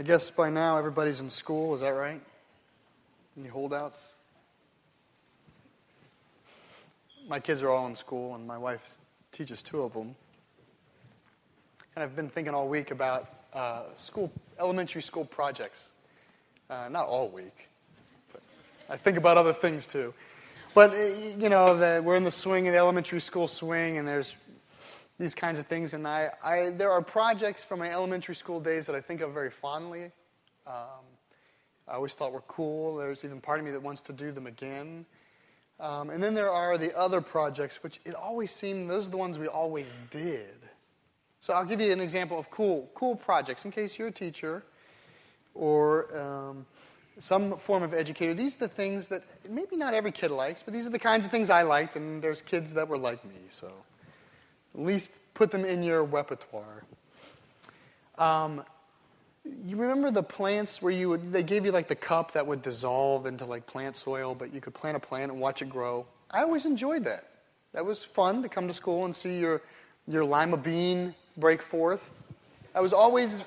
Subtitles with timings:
[0.00, 2.22] I guess by now everybody's in school, is that right?
[3.38, 4.14] Any holdouts?
[7.28, 8.96] My kids are all in school, and my wife
[9.30, 10.14] teaches two of them.
[11.94, 15.90] And I've been thinking all week about uh, school, elementary school projects.
[16.70, 17.68] Uh, not all week,
[18.32, 18.40] but
[18.88, 20.14] I think about other things too.
[20.74, 20.96] But, uh,
[21.38, 24.34] you know, the, we're in the swing, of the elementary school swing, and there's
[25.20, 25.92] these kinds of things.
[25.92, 29.32] And I, I, there are projects from my elementary school days that I think of
[29.34, 30.10] very fondly.
[30.66, 31.04] Um,
[31.86, 32.96] I always thought were cool.
[32.96, 35.04] There's even part of me that wants to do them again.
[35.78, 39.18] Um, and then there are the other projects, which it always seemed those are the
[39.18, 40.56] ones we always did.
[41.38, 44.64] So I'll give you an example of cool, cool projects in case you're a teacher
[45.54, 46.66] or um,
[47.18, 48.32] some form of educator.
[48.32, 51.26] These are the things that maybe not every kid likes, but these are the kinds
[51.26, 53.36] of things I liked, and there's kids that were like me.
[53.50, 53.70] So
[54.74, 56.84] at least put them in your repertoire.
[58.18, 58.62] Um,
[59.64, 62.62] you remember the plants where you would, they gave you like the cup that would
[62.62, 66.06] dissolve into like plant soil, but you could plant a plant and watch it grow?
[66.30, 67.26] I always enjoyed that.
[67.72, 69.62] That was fun to come to school and see your,
[70.06, 72.10] your lima bean break forth.
[72.74, 73.42] I was always,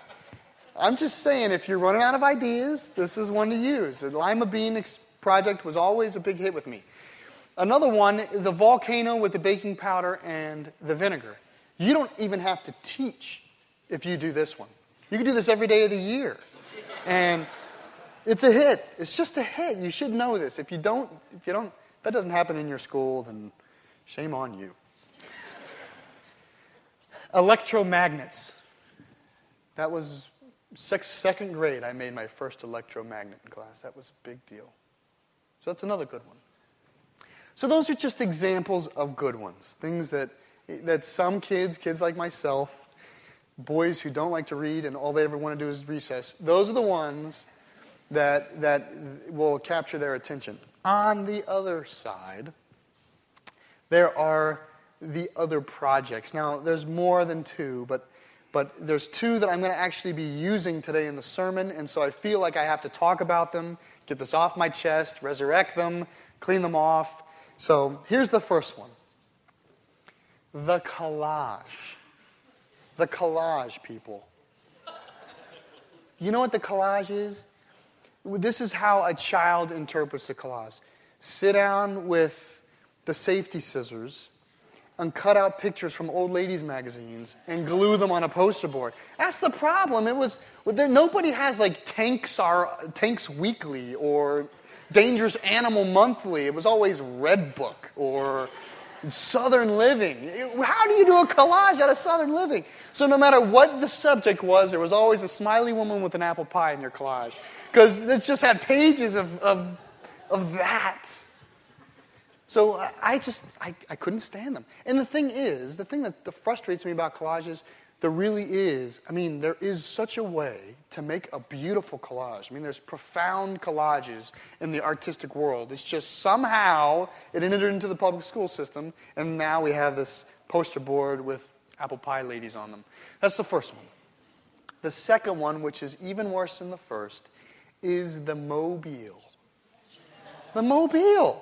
[0.76, 4.00] I'm just saying, if you're running out of ideas, this is one to use.
[4.00, 4.84] The lima bean
[5.22, 6.84] project was always a big hit with me.
[7.58, 11.38] Another one, the volcano with the baking powder and the vinegar.
[11.78, 13.44] You don't even have to teach
[13.90, 14.70] if you do this one.
[15.12, 16.38] You can do this every day of the year.
[17.06, 17.46] And
[18.26, 18.86] it's a hit.
[18.98, 19.78] It's just a hit.
[19.78, 20.58] You should know this.
[20.58, 23.52] If you don't, if you don't, if that doesn't happen in your school, then
[24.06, 24.74] shame on you.
[27.34, 28.54] Electromagnets.
[29.76, 30.30] That was
[30.76, 31.84] sixth, second grade.
[31.84, 33.80] I made my first electromagnet in class.
[33.80, 34.72] That was a big deal.
[35.60, 36.38] So that's another good one.
[37.56, 40.30] So those are just examples of good ones, things that,
[40.68, 42.80] that some kids, kids like myself,
[43.58, 46.36] boys who don't like to read and all they ever want to do is recess,
[46.40, 47.46] those are the ones
[48.10, 48.92] that, that
[49.30, 50.58] will capture their attention.
[50.84, 52.54] On the other side,
[53.90, 54.62] there are
[55.02, 56.34] the other projects.
[56.34, 58.10] Now, there's more than two, but,
[58.52, 61.90] but there's two that I'm going to actually be using today in the sermon, and
[61.90, 63.78] so I feel like I have to talk about them,
[64.08, 66.08] get this off my chest, resurrect them,
[66.40, 67.23] clean them off,
[67.64, 68.90] so here's the first one
[70.54, 71.96] the collage.
[72.98, 74.28] The collage, people.
[76.20, 77.46] You know what the collage is?
[78.26, 80.82] This is how a child interprets the collage.
[81.22, 82.62] Sit down with
[83.06, 84.28] the safety scissors
[85.00, 88.94] and cut out pictures from old ladies' magazines and glue them on a poster board.
[89.18, 90.10] That's the problem.
[90.10, 94.50] It was nobody has like tanks are tanks weekly or
[94.92, 96.46] Dangerous Animal Monthly.
[96.46, 98.50] It was always Redbook or
[99.10, 100.30] Southern Living.
[100.64, 102.64] How do you do a collage out of Southern Living?
[102.94, 106.22] So, no matter what the subject was, there was always a smiley woman with an
[106.22, 107.34] apple pie in your collage
[107.72, 109.78] because it just had pages of, of,
[110.30, 111.10] of that.
[112.54, 114.64] So I just, I, I couldn't stand them.
[114.86, 117.64] And the thing is, the thing that, that frustrates me about collages
[118.04, 122.52] there really is, I mean, there is such a way to make a beautiful collage.
[122.52, 125.72] I mean, there's profound collages in the artistic world.
[125.72, 130.26] It's just somehow it entered into the public school system, and now we have this
[130.50, 131.48] poster board with
[131.80, 132.84] apple pie ladies on them.
[133.22, 133.86] That's the first one.
[134.82, 137.30] The second one, which is even worse than the first,
[137.82, 139.22] is the mobile.
[140.54, 141.42] The mobile.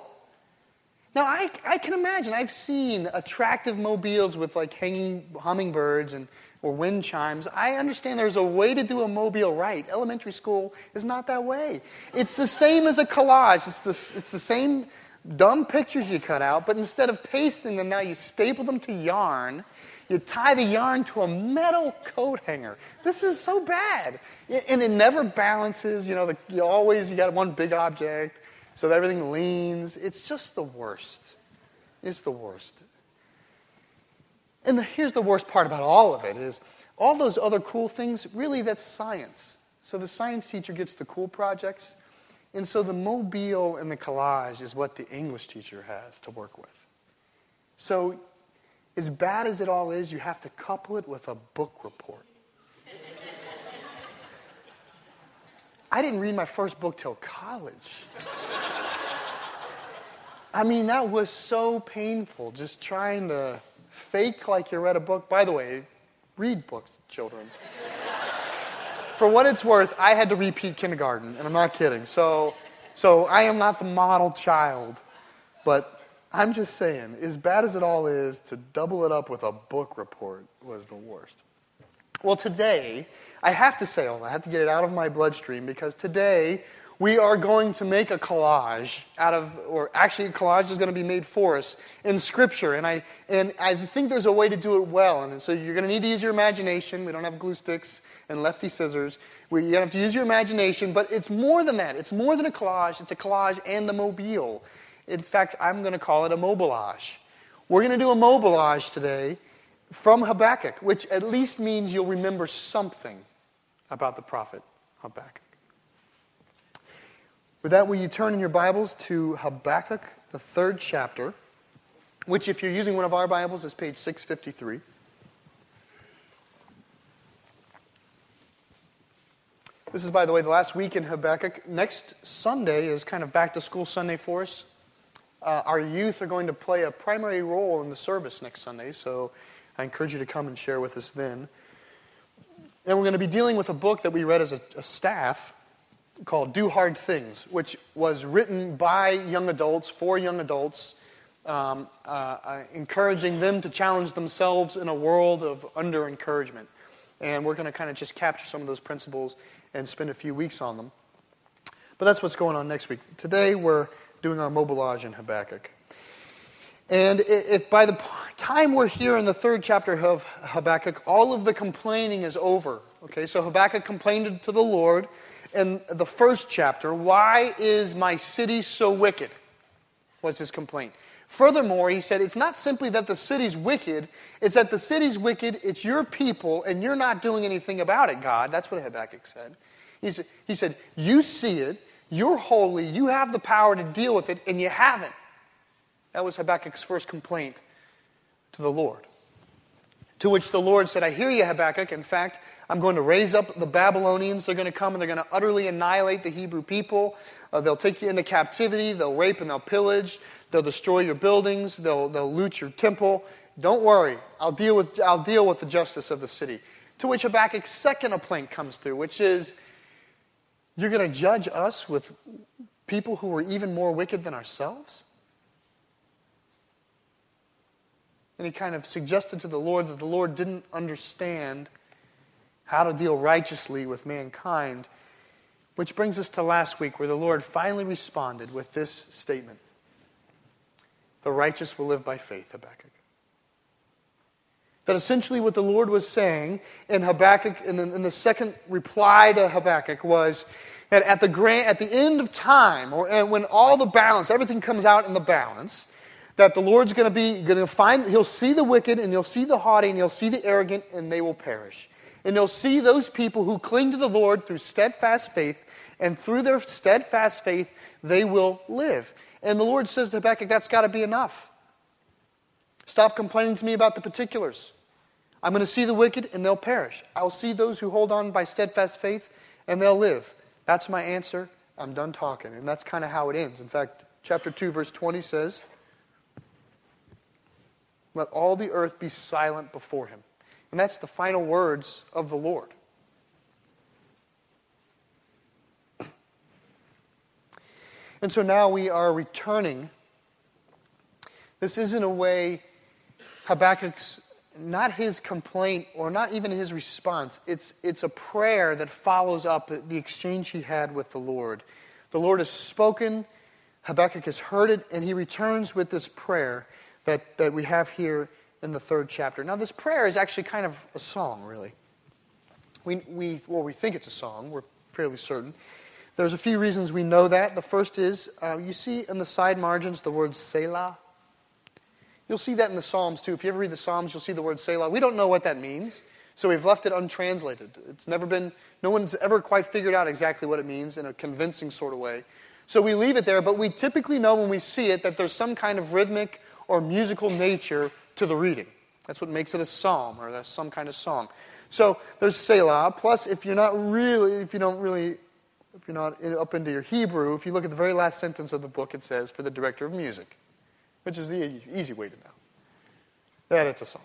[1.14, 6.26] Now, I, I can imagine, I've seen attractive mobiles with like hanging hummingbirds and
[6.62, 7.48] or wind chimes.
[7.52, 9.84] I understand there's a way to do a mobile right.
[9.90, 11.82] Elementary school is not that way.
[12.14, 13.66] It's the same as a collage.
[13.66, 14.86] It's the, it's the same
[15.36, 18.92] dumb pictures you cut out, but instead of pasting them, now you staple them to
[18.92, 19.64] yarn.
[20.08, 22.76] You tie the yarn to a metal coat hanger.
[23.02, 24.20] This is so bad.
[24.68, 26.06] And it never balances.
[26.06, 28.36] You know, the, you always, you got one big object,
[28.74, 29.96] so everything leans.
[29.96, 31.22] It's just the worst.
[32.02, 32.74] It's the worst.
[34.64, 36.60] And the, here's the worst part about all of it is
[36.96, 39.56] all those other cool things, really that's science.
[39.80, 41.96] So the science teacher gets the cool projects,
[42.54, 46.58] and so the mobile and the collage is what the English teacher has to work
[46.58, 46.70] with.
[47.76, 48.20] So
[48.96, 52.24] as bad as it all is, you have to couple it with a book report.
[55.90, 57.90] I didn't read my first book till college.
[60.54, 63.60] I mean, that was so painful just trying to
[63.92, 65.28] fake like you read a book.
[65.28, 65.84] By the way,
[66.36, 67.48] read books, children.
[69.18, 72.06] For what it's worth, I had to repeat kindergarten, and I'm not kidding.
[72.06, 72.54] So,
[72.94, 75.00] so I am not the model child,
[75.64, 76.00] but
[76.32, 79.52] I'm just saying, as bad as it all is, to double it up with a
[79.52, 81.42] book report was the worst.
[82.22, 83.06] Well, today,
[83.42, 86.64] I have to say, I have to get it out of my bloodstream because today
[87.02, 90.88] we are going to make a collage out of, or actually, a collage is going
[90.88, 92.74] to be made for us in Scripture.
[92.74, 95.24] And I, and I think there's a way to do it well.
[95.24, 97.04] And so you're going to need to use your imagination.
[97.04, 99.18] We don't have glue sticks and lefty scissors.
[99.50, 101.96] We, you have to use your imagination, but it's more than that.
[101.96, 104.62] It's more than a collage, it's a collage and a mobile.
[105.08, 107.14] In fact, I'm going to call it a mobilage.
[107.68, 109.38] We're going to do a mobilage today
[109.90, 113.18] from Habakkuk, which at least means you'll remember something
[113.90, 114.62] about the prophet
[115.00, 115.51] Habakkuk.
[117.62, 121.32] With that, will you turn in your Bibles to Habakkuk, the third chapter,
[122.26, 124.80] which, if you're using one of our Bibles, is page 653.
[129.92, 131.68] This is, by the way, the last week in Habakkuk.
[131.68, 134.64] Next Sunday is kind of back to school Sunday for us.
[135.40, 138.90] Uh, our youth are going to play a primary role in the service next Sunday,
[138.90, 139.30] so
[139.78, 141.48] I encourage you to come and share with us then.
[142.86, 144.82] And we're going to be dealing with a book that we read as a, a
[144.82, 145.52] staff
[146.24, 150.94] called Do Hard Things, which was written by young adults for young adults,
[151.46, 156.68] um, uh, uh, encouraging them to challenge themselves in a world of under encouragement.
[157.20, 159.36] And we're going to kind of just capture some of those principles
[159.74, 160.92] and spend a few weeks on them.
[161.98, 163.00] But that's what's going on next week.
[163.16, 163.88] Today we're
[164.22, 165.70] doing our mobilage in Habakkuk.
[166.90, 167.98] And if by the
[168.36, 172.80] time we're here in the third chapter of Habakkuk, all of the complaining is over.
[173.04, 175.08] Okay, so Habakkuk complained to the Lord
[175.54, 179.30] in the first chapter, Why is my city so wicked?
[180.22, 180.92] was his complaint.
[181.26, 184.08] Furthermore, he said, It's not simply that the city's wicked,
[184.40, 188.20] it's that the city's wicked, it's your people, and you're not doing anything about it,
[188.20, 188.52] God.
[188.52, 189.56] That's what Habakkuk said.
[190.00, 194.14] He said, he said You see it, you're holy, you have the power to deal
[194.14, 195.12] with it, and you haven't.
[196.12, 197.56] That was Habakkuk's first complaint
[198.52, 199.06] to the Lord.
[200.18, 201.90] To which the Lord said, I hear you, Habakkuk.
[201.90, 202.38] In fact,
[202.72, 204.46] I'm going to raise up the Babylonians.
[204.46, 207.16] They're going to come and they're going to utterly annihilate the Hebrew people.
[207.52, 208.94] Uh, they'll take you into captivity.
[208.94, 210.18] They'll rape and they'll pillage.
[210.50, 211.76] They'll destroy your buildings.
[211.76, 213.24] They'll, they'll loot your temple.
[213.60, 214.16] Don't worry.
[214.40, 216.60] I'll deal, with, I'll deal with the justice of the city.
[217.00, 219.52] To which Habakkuk's second complaint comes through, which is,
[220.74, 222.10] You're going to judge us with
[222.86, 225.04] people who are even more wicked than ourselves?
[228.38, 231.68] And he kind of suggested to the Lord that the Lord didn't understand
[232.64, 234.88] how to deal righteously with mankind.
[235.76, 239.58] Which brings us to last week, where the Lord finally responded with this statement
[241.22, 242.90] The righteous will live by faith, Habakkuk.
[244.84, 249.32] That essentially what the Lord was saying in Habakkuk, in the, in the second reply
[249.32, 250.44] to Habakkuk, was
[250.90, 254.60] that at the, grand, at the end of time, or when all the balance, everything
[254.60, 255.90] comes out in the balance,
[256.36, 259.22] that the Lord's going to be going to find, he'll see the wicked, and he'll
[259.22, 261.88] see the haughty, and he'll see the arrogant, and they will perish.
[262.24, 265.64] And they'll see those people who cling to the Lord through steadfast faith,
[265.98, 267.70] and through their steadfast faith,
[268.02, 269.12] they will live.
[269.42, 271.48] And the Lord says to Habakkuk, that's got to be enough.
[272.86, 274.72] Stop complaining to me about the particulars.
[275.42, 277.02] I'm going to see the wicked, and they'll perish.
[277.16, 279.30] I'll see those who hold on by steadfast faith,
[279.66, 280.32] and they'll live.
[280.66, 281.48] That's my answer.
[281.78, 282.54] I'm done talking.
[282.54, 283.60] And that's kind of how it ends.
[283.60, 285.62] In fact, chapter 2, verse 20 says,
[288.14, 290.20] Let all the earth be silent before him.
[290.72, 292.70] And that's the final words of the Lord.
[298.22, 299.90] And so now we are returning.
[301.60, 302.62] This isn't a way
[303.44, 304.20] Habakkuk's,
[304.58, 307.40] not his complaint or not even his response.
[307.46, 311.62] It's, it's a prayer that follows up the exchange he had with the Lord.
[312.12, 313.24] The Lord has spoken,
[313.82, 316.66] Habakkuk has heard it, and he returns with this prayer
[317.04, 318.28] that, that we have here
[318.62, 319.42] in the third chapter.
[319.44, 321.72] Now, this prayer is actually kind of a song, really.
[322.84, 325.54] We, we, well, we think it's a song, we're fairly certain.
[326.16, 327.54] There's a few reasons we know that.
[327.54, 330.98] The first is uh, you see in the side margins the word Selah.
[332.28, 333.32] You'll see that in the Psalms too.
[333.32, 334.88] If you ever read the Psalms, you'll see the word Selah.
[334.88, 336.02] We don't know what that means,
[336.34, 337.70] so we've left it untranslated.
[337.88, 338.52] It's never been,
[338.82, 341.98] no one's ever quite figured out exactly what it means in a convincing sort of
[341.98, 342.24] way.
[342.66, 345.32] So we leave it there, but we typically know when we see it that there's
[345.32, 348.66] some kind of rhythmic or musical nature to the reading.
[349.06, 351.28] That's what makes it a psalm or that's some kind of song.
[351.70, 352.94] So there's Selah.
[352.96, 355.16] Plus, if you're not really, if you don't really,
[355.74, 358.52] if you're not up into your Hebrew, if you look at the very last sentence
[358.52, 360.36] of the book, it says for the director of music,
[361.04, 362.30] which is the easy way to know
[363.48, 364.02] that it's a song.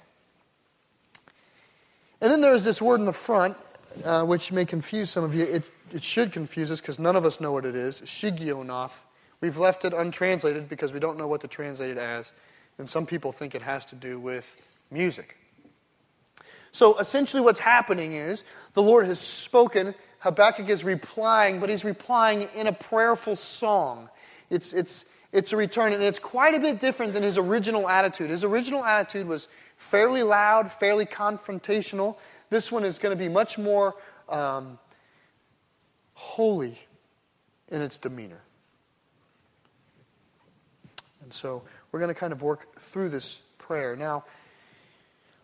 [2.21, 3.55] And then there's this word in the front,
[4.03, 5.43] uh, which may confuse some of you.
[5.43, 8.01] It, it should confuse us because none of us know what it is.
[8.01, 8.91] Shigionoth.
[9.39, 12.31] We've left it untranslated because we don't know what to translate it as
[12.77, 14.45] and some people think it has to do with
[14.91, 15.37] music.
[16.71, 18.43] So essentially, what's happening is
[18.73, 19.95] the Lord has spoken.
[20.19, 24.09] Habakkuk is replying, but he's replying in a prayerful song.
[24.49, 28.29] It's, it's, it's a return, and it's quite a bit different than his original attitude.
[28.29, 32.17] His original attitude was fairly loud, fairly confrontational.
[32.49, 33.95] This one is going to be much more
[34.29, 34.77] um,
[36.13, 36.79] holy
[37.69, 38.41] in its demeanor.
[41.23, 41.63] And so
[41.97, 43.95] we're going to kind of work through this prayer.
[43.95, 44.23] Now,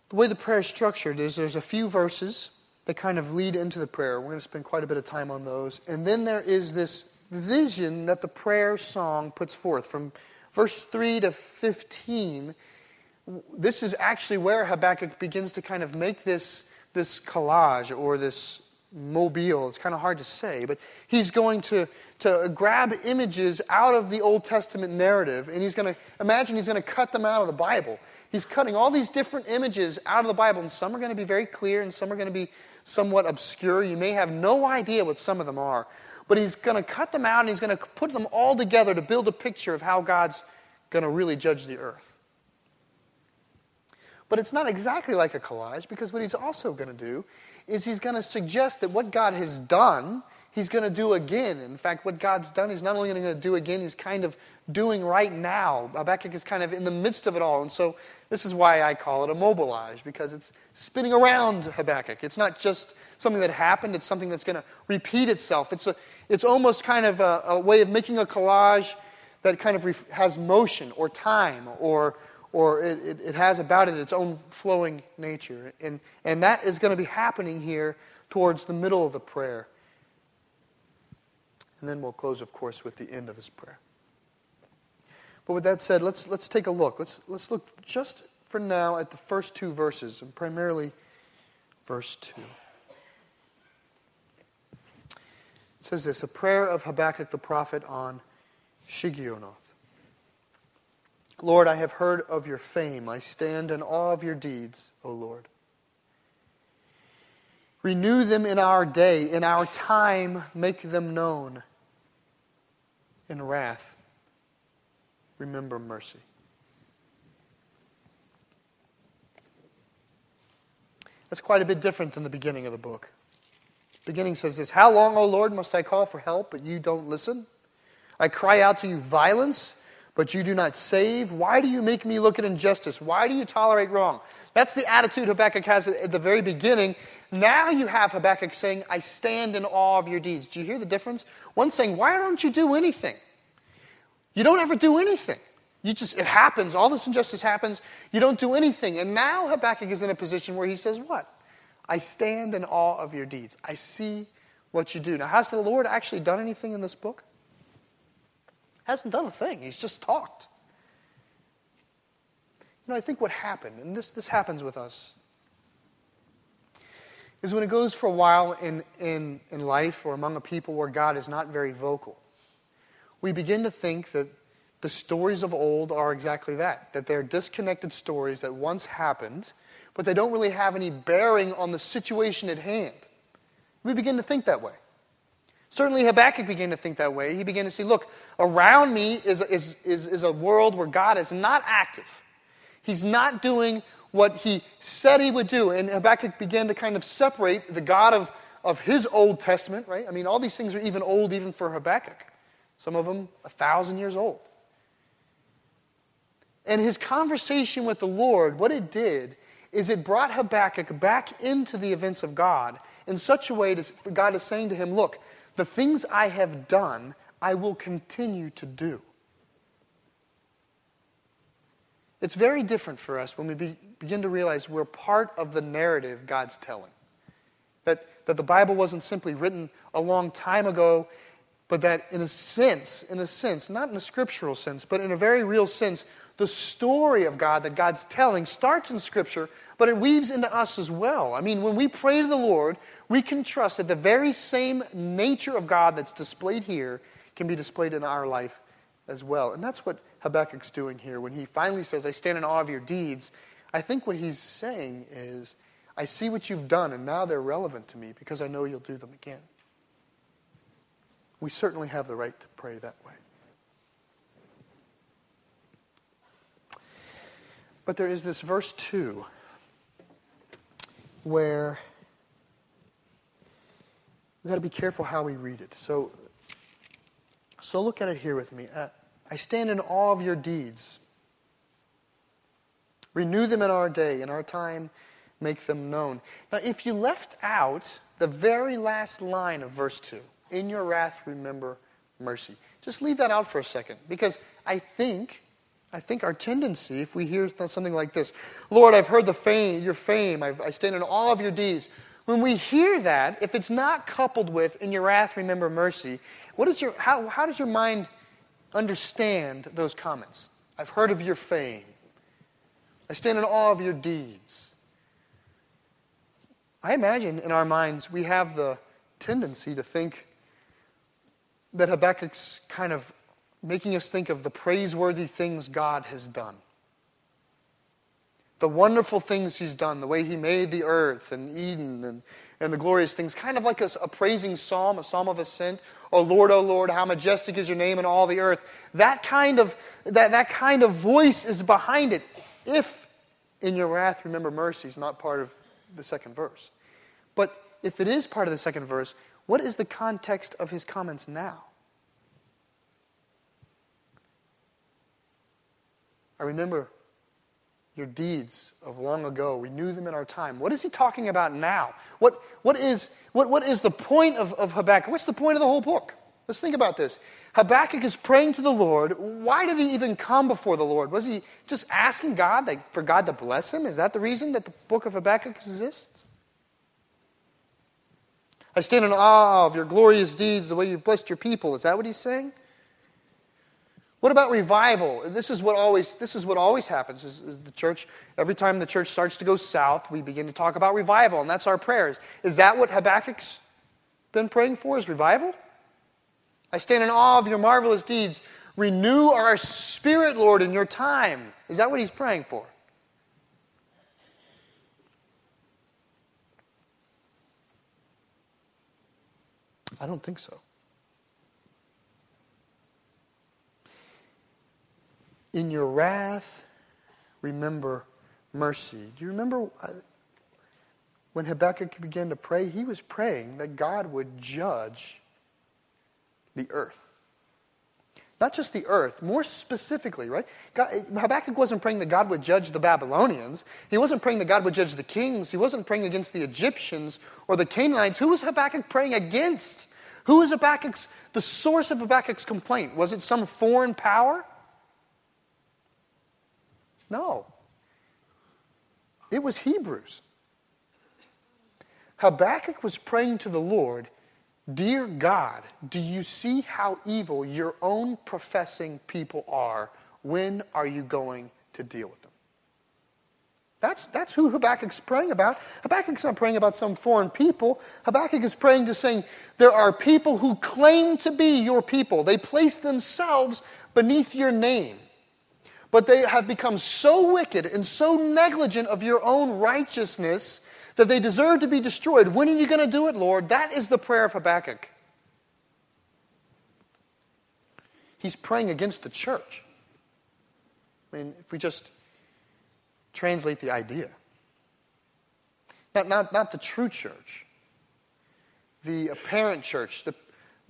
[0.10, 2.52] the way the prayer is structured is there's a few verses
[2.86, 4.22] that kind of lead into the prayer.
[4.22, 5.82] We're going to spend quite a bit of time on those.
[5.88, 9.88] And then there is this vision that the prayer song puts forth.
[9.88, 10.12] From
[10.52, 12.54] verse 3 to 15,
[13.58, 18.62] this is actually where Habakkuk begins to kind of make this, this collage or this
[18.94, 19.68] mobile.
[19.68, 21.88] It's kind of hard to say, but he's going to,
[22.20, 26.68] to grab images out of the Old Testament narrative and he's going to imagine he's
[26.68, 28.00] going to cut them out of the Bible.
[28.32, 31.16] He's cutting all these different images out of the Bible, and some are going to
[31.16, 32.50] be very clear and some are going to be
[32.84, 33.84] somewhat obscure.
[33.84, 35.88] You may have no idea what some of them are,
[36.28, 38.96] but he's going to cut them out and he's going to put them all together
[38.96, 40.44] to build a picture of how God's
[40.90, 42.18] going to really judge the earth.
[44.30, 47.24] But it's not exactly like a collage because what he's also going to do
[47.68, 51.60] is he's going to suggest that what God has done, he's going to do again.
[51.60, 54.36] In fact, what God's done, he's not only going to do again, he's kind of
[54.72, 55.90] doing right now.
[55.96, 57.62] Habakkuk is kind of in the midst of it all.
[57.62, 57.96] And so
[58.30, 62.24] this is why I call it a mobilage, because it's spinning around Habakkuk.
[62.24, 65.72] It's not just something that happened, it's something that's going to repeat itself.
[65.72, 65.96] It's, a,
[66.30, 68.96] it's almost kind of a, a way of making a collage
[69.44, 72.16] that kind of has motion or time or
[72.54, 75.74] or it, it, it, has about it its own flowing nature.
[75.82, 77.98] And, and that is going to be happening here
[78.30, 79.68] towards the middle of the prayer.
[81.80, 83.80] And then we'll close, of course, with the end of his prayer.
[85.46, 87.00] But with that said, let's, let's take a look.
[87.00, 90.92] Let's, let's look just for now at the first two verses, and primarily
[91.88, 92.34] verse 2.
[95.12, 95.18] It
[95.82, 98.22] says this A prayer of Habakkuk the prophet on
[98.88, 99.63] Shigionoth.
[101.42, 103.10] Lord, I have heard of your fame.
[103.10, 105.48] I stand in awe of your deeds, O Lord.
[107.82, 111.64] Renew them in our day, in our time, make them known.
[113.30, 113.98] In wrath,
[115.38, 116.20] remember mercy.
[121.30, 123.10] That's quite a bit different than the beginning of the book.
[124.06, 126.80] The beginning says this How long, O Lord, must I call for help, but you
[126.80, 127.48] don't listen?
[128.20, 129.76] I cry out to you violence
[130.16, 131.32] but you do not save.
[131.32, 133.02] Why do you make me look at injustice?
[133.02, 134.20] Why do you tolerate wrong?
[134.54, 136.96] That's the attitude Habakkuk has at the very beginning.
[137.32, 140.46] Now you have Habakkuk saying, I stand in awe of your deeds.
[140.46, 141.26] Do you hear the difference?
[141.56, 143.16] One saying, Why don't you do anything?
[144.36, 145.40] You don't ever do anything.
[145.82, 146.76] You just, it happens.
[146.76, 147.82] All this injustice happens.
[148.12, 149.00] You don't do anything.
[149.00, 151.30] And now Habakkuk is in a position where he says, What?
[151.90, 153.58] I stand in awe of your deeds.
[153.66, 154.28] I see
[154.72, 155.18] what you do.
[155.18, 157.24] Now, has the Lord actually done anything in this book?
[158.84, 160.48] Hasn't done a thing, he's just talked.
[162.86, 165.14] You know, I think what happened, and this, this happens with us,
[167.42, 170.74] is when it goes for a while in, in, in life or among a people
[170.74, 172.18] where God is not very vocal,
[173.22, 174.28] we begin to think that
[174.82, 179.54] the stories of old are exactly that, that they're disconnected stories that once happened,
[179.94, 182.94] but they don't really have any bearing on the situation at hand.
[183.84, 184.74] We begin to think that way.
[185.74, 187.36] Certainly, Habakkuk began to think that way.
[187.36, 188.06] He began to see look,
[188.38, 192.06] around me is, is, is, is a world where God is not active.
[192.84, 195.72] He's not doing what he said he would do.
[195.72, 198.32] And Habakkuk began to kind of separate the God of,
[198.64, 200.06] of his Old Testament, right?
[200.08, 202.24] I mean, all these things are even old even for Habakkuk.
[202.78, 204.42] Some of them a thousand years old.
[206.68, 209.38] And his conversation with the Lord, what it did
[209.72, 212.78] is it brought Habakkuk back into the events of God
[213.08, 215.18] in such a way that God is saying to him, Look,
[215.56, 219.02] the things I have done, I will continue to do.
[222.22, 225.62] It's very different for us when we be, begin to realize we're part of the
[225.62, 226.92] narrative God's telling.
[227.84, 231.08] That, that the Bible wasn't simply written a long time ago,
[231.68, 235.12] but that in a sense, in a sense, not in a scriptural sense, but in
[235.12, 236.06] a very real sense,
[236.38, 240.80] the story of God that God's telling starts in Scripture, but it weaves into us
[240.80, 241.34] as well.
[241.34, 242.78] I mean, when we pray to the Lord,
[243.10, 247.02] we can trust that the very same nature of God that's displayed here
[247.36, 248.62] can be displayed in our life
[249.08, 249.54] as well.
[249.54, 251.20] And that's what Habakkuk's doing here.
[251.20, 253.32] When he finally says, I stand in awe of your deeds,
[253.74, 255.56] I think what he's saying is,
[255.96, 258.80] I see what you've done, and now they're relevant to me because I know you'll
[258.80, 259.42] do them again.
[261.40, 263.14] We certainly have the right to pray that way.
[267.86, 269.26] But there is this verse 2
[271.24, 271.80] where
[274.44, 275.74] we've got to be careful how we read it.
[275.74, 276.12] So,
[277.62, 278.68] so look at it here with me.
[278.74, 278.88] Uh,
[279.30, 281.00] I stand in awe of your deeds.
[283.14, 284.90] Renew them in our day, in our time,
[285.40, 286.22] make them known.
[286.52, 290.20] Now, if you left out the very last line of verse 2,
[290.52, 291.78] in your wrath remember
[292.20, 292.56] mercy.
[292.82, 295.43] Just leave that out for a second because I think
[295.94, 298.34] I think our tendency, if we hear something like this,
[298.72, 301.88] Lord, I've heard the fame, your fame, I've, I stand in awe of your deeds.
[302.26, 306.20] When we hear that, if it's not coupled with, in your wrath, remember mercy,
[306.56, 308.10] what is your, how, how does your mind
[308.74, 310.50] understand those comments?
[310.80, 311.84] I've heard of your fame.
[313.08, 314.72] I stand in awe of your deeds.
[316.82, 318.80] I imagine in our minds we have the
[319.20, 320.26] tendency to think
[321.74, 323.14] that Habakkuk's kind of
[323.64, 326.56] making us think of the praiseworthy things God has done.
[328.60, 332.22] The wonderful things He's done, the way He made the earth and Eden and,
[332.60, 335.80] and the glorious things, kind of like a, a praising psalm, a psalm of ascent.
[336.12, 338.60] Oh Lord, oh Lord, how majestic is your name in all the earth.
[338.94, 342.22] That kind of, that, that kind of voice is behind it.
[342.66, 343.08] If
[343.62, 345.54] in your wrath remember mercy is not part of
[345.96, 346.70] the second verse.
[347.36, 349.16] But if it is part of the second verse,
[349.46, 351.64] what is the context of his comments now?
[356.44, 356.90] I remember
[357.96, 359.56] your deeds of long ago.
[359.56, 360.60] We knew them in our time.
[360.60, 361.96] What is he talking about now?
[362.20, 365.10] What, what, is, what, what is the point of, of Habakkuk?
[365.10, 366.16] What's the point of the whole book?
[366.50, 367.18] Let's think about this.
[367.54, 369.18] Habakkuk is praying to the Lord.
[369.18, 371.12] Why did he even come before the Lord?
[371.12, 373.86] Was he just asking God like, for God to bless him?
[373.86, 376.26] Is that the reason that the book of Habakkuk exists?
[378.76, 381.74] I stand in awe of your glorious deeds, the way you've blessed your people.
[381.74, 382.52] Is that what he's saying?
[384.24, 385.22] What about revival?
[385.26, 388.80] This is what always, this is what always happens is, is, the church, every time
[388.80, 391.78] the church starts to go south, we begin to talk about revival, and that's our
[391.78, 392.22] prayers.
[392.42, 393.60] Is that what Habakkuk's
[394.32, 395.54] been praying for, is revival?
[396.72, 398.40] I stand in awe of your marvelous deeds.
[398.78, 401.52] Renew our spirit, Lord, in your time.
[401.68, 402.66] Is that what he's praying for?
[410.00, 410.63] I don't think so.
[415.54, 416.66] In your wrath,
[417.42, 418.06] remember
[418.54, 419.12] mercy.
[419.16, 419.88] Do you remember uh,
[421.34, 422.70] when Habakkuk began to pray?
[422.70, 425.22] He was praying that God would judge
[426.56, 427.12] the earth.
[428.42, 430.46] Not just the earth, more specifically, right?
[430.74, 433.64] God, Habakkuk wasn't praying that God would judge the Babylonians.
[433.90, 435.50] He wasn't praying that God would judge the kings.
[435.50, 438.20] He wasn't praying against the Egyptians or the Canaanites.
[438.20, 439.88] Who was Habakkuk praying against?
[440.26, 442.98] Who was Habakkuk's, the source of Habakkuk's complaint?
[442.98, 444.44] Was it some foreign power?
[447.14, 447.46] No.
[449.30, 450.22] It was Hebrews.
[452.18, 454.10] Habakkuk was praying to the Lord,
[454.74, 459.92] Dear God, do you see how evil your own professing people are?
[460.24, 462.32] When are you going to deal with them?
[463.80, 465.60] That's, that's who Habakkuk's praying about.
[465.84, 467.80] Habakkuk's not praying about some foreign people.
[468.06, 469.24] Habakkuk is praying to saying,
[469.60, 472.24] There are people who claim to be your people.
[472.24, 473.62] They place themselves
[473.94, 474.98] beneath your name
[475.94, 480.62] but they have become so wicked and so negligent of your own righteousness
[480.96, 482.30] that they deserve to be destroyed.
[482.30, 483.50] When are you going to do it, Lord?
[483.50, 484.90] That is the prayer of Habakkuk.
[488.18, 489.64] He's praying against the church.
[491.12, 491.92] I mean, if we just
[493.14, 494.10] translate the idea,
[495.94, 497.46] not, not, not the true church,
[498.84, 500.16] the apparent church, the,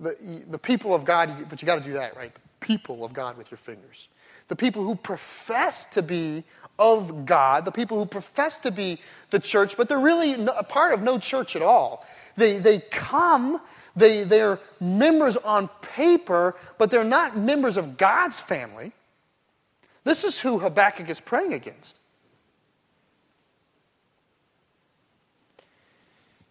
[0.00, 2.34] the, the people of God, but you got to do that, right?
[2.34, 4.08] The people of God with your fingers
[4.48, 6.44] the people who profess to be
[6.78, 10.92] of God, the people who profess to be the church, but they're really a part
[10.92, 12.06] of no church at all.
[12.36, 13.60] They, they come,
[13.94, 18.92] they, they're members on paper, but they're not members of God's family.
[20.02, 21.98] This is who Habakkuk is praying against.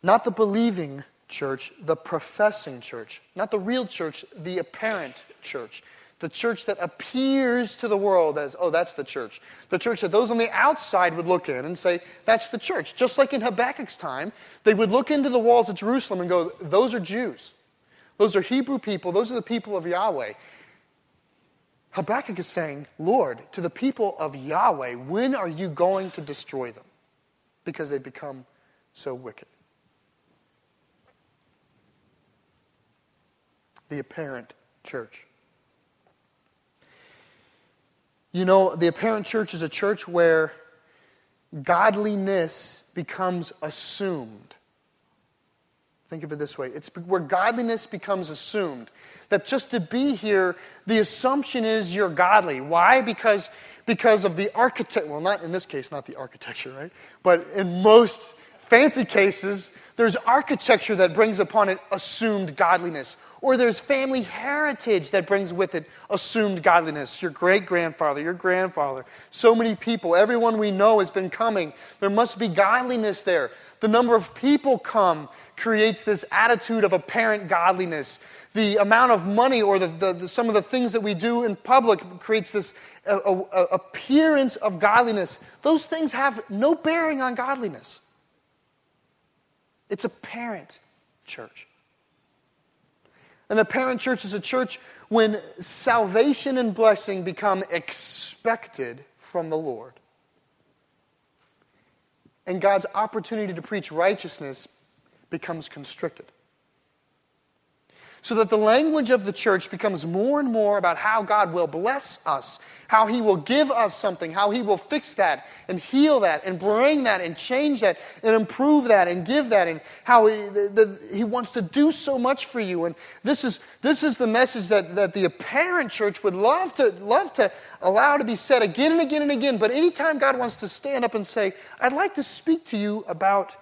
[0.02, 3.22] Not the believing church, the professing church.
[3.36, 5.84] Not the real church, the apparent church
[6.24, 9.42] the church that appears to the world as, oh, that's the church.
[9.68, 12.96] The church that those on the outside would look in and say, that's the church.
[12.96, 14.32] Just like in Habakkuk's time,
[14.64, 17.52] they would look into the walls of Jerusalem and go, those are Jews.
[18.18, 19.12] Those are Hebrew people.
[19.12, 20.32] Those are the people of Yahweh.
[21.92, 26.72] Habakkuk is saying, Lord, to the people of Yahweh, when are you going to destroy
[26.72, 26.86] them?
[27.66, 28.46] Because they've become
[28.94, 29.50] so wicked.
[33.90, 34.54] The apparent
[34.86, 35.28] church.
[38.34, 40.52] You know, the apparent church is a church where
[41.62, 44.56] godliness becomes assumed.
[46.08, 48.91] Think of it this way it's where godliness becomes assumed.
[49.30, 52.60] That just to be here, the assumption is you're godly.
[52.60, 53.02] Why?
[53.02, 53.50] Because,
[53.86, 55.08] because of the architect.
[55.08, 56.91] Well, not in this case, not the architecture, right?
[57.24, 63.15] But in most fancy cases, there's architecture that brings upon it assumed godliness.
[63.44, 67.22] Or there's family heritage that brings with it assumed godliness.
[67.22, 71.74] Your great grandfather, your grandfather, so many people, everyone we know has been coming.
[72.00, 73.52] There must be godliness there.
[73.82, 75.28] The number of people come
[75.58, 78.20] creates this attitude of apparent godliness.
[78.54, 81.44] The amount of money or the, the, the some of the things that we do
[81.44, 82.74] in public creates this
[83.06, 85.38] appearance of godliness.
[85.64, 88.00] Those things have no bearing on godliness.
[89.90, 90.80] It's a parent
[91.26, 91.68] church.
[93.54, 99.56] And a parent church is a church when salvation and blessing become expected from the
[99.56, 99.94] Lord.
[102.48, 104.68] And God's opportunity to preach righteousness
[105.30, 106.26] becomes constricted
[108.24, 111.68] so that the language of the church becomes more and more about how God will
[111.68, 112.58] bless us,
[112.88, 116.58] how He will give us something, how He will fix that and heal that and
[116.58, 120.72] bring that and change that and improve that and give that, and how He, the,
[120.74, 122.86] the, he wants to do so much for you.
[122.86, 126.92] And this is, this is the message that, that the apparent church would love to,
[127.02, 129.58] love to allow to be said again and again and again.
[129.58, 133.04] But anytime God wants to stand up and say, I'd like to speak to you
[133.06, 133.58] about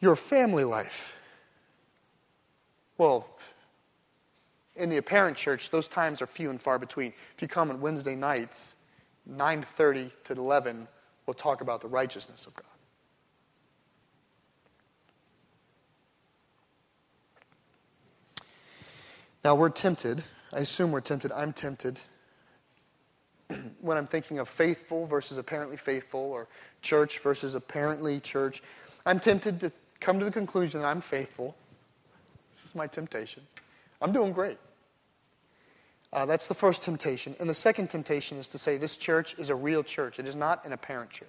[0.00, 1.15] your family life
[2.98, 3.28] well,
[4.74, 7.12] in the apparent church, those times are few and far between.
[7.34, 8.74] If you come on Wednesday nights,
[9.28, 10.86] 9:30 to 11,
[11.26, 12.64] we'll talk about the righteousness of God.
[19.44, 22.00] Now we're tempted, I assume we're tempted, I'm tempted
[23.80, 26.48] when I'm thinking of faithful versus apparently faithful or
[26.82, 28.60] church versus apparently church.
[29.04, 31.56] I'm tempted to come to the conclusion that I'm faithful
[32.56, 33.42] this is my temptation.
[34.00, 34.58] I'm doing great.
[36.12, 37.36] Uh, that's the first temptation.
[37.38, 40.34] And the second temptation is to say this church is a real church, it is
[40.34, 41.28] not an apparent church.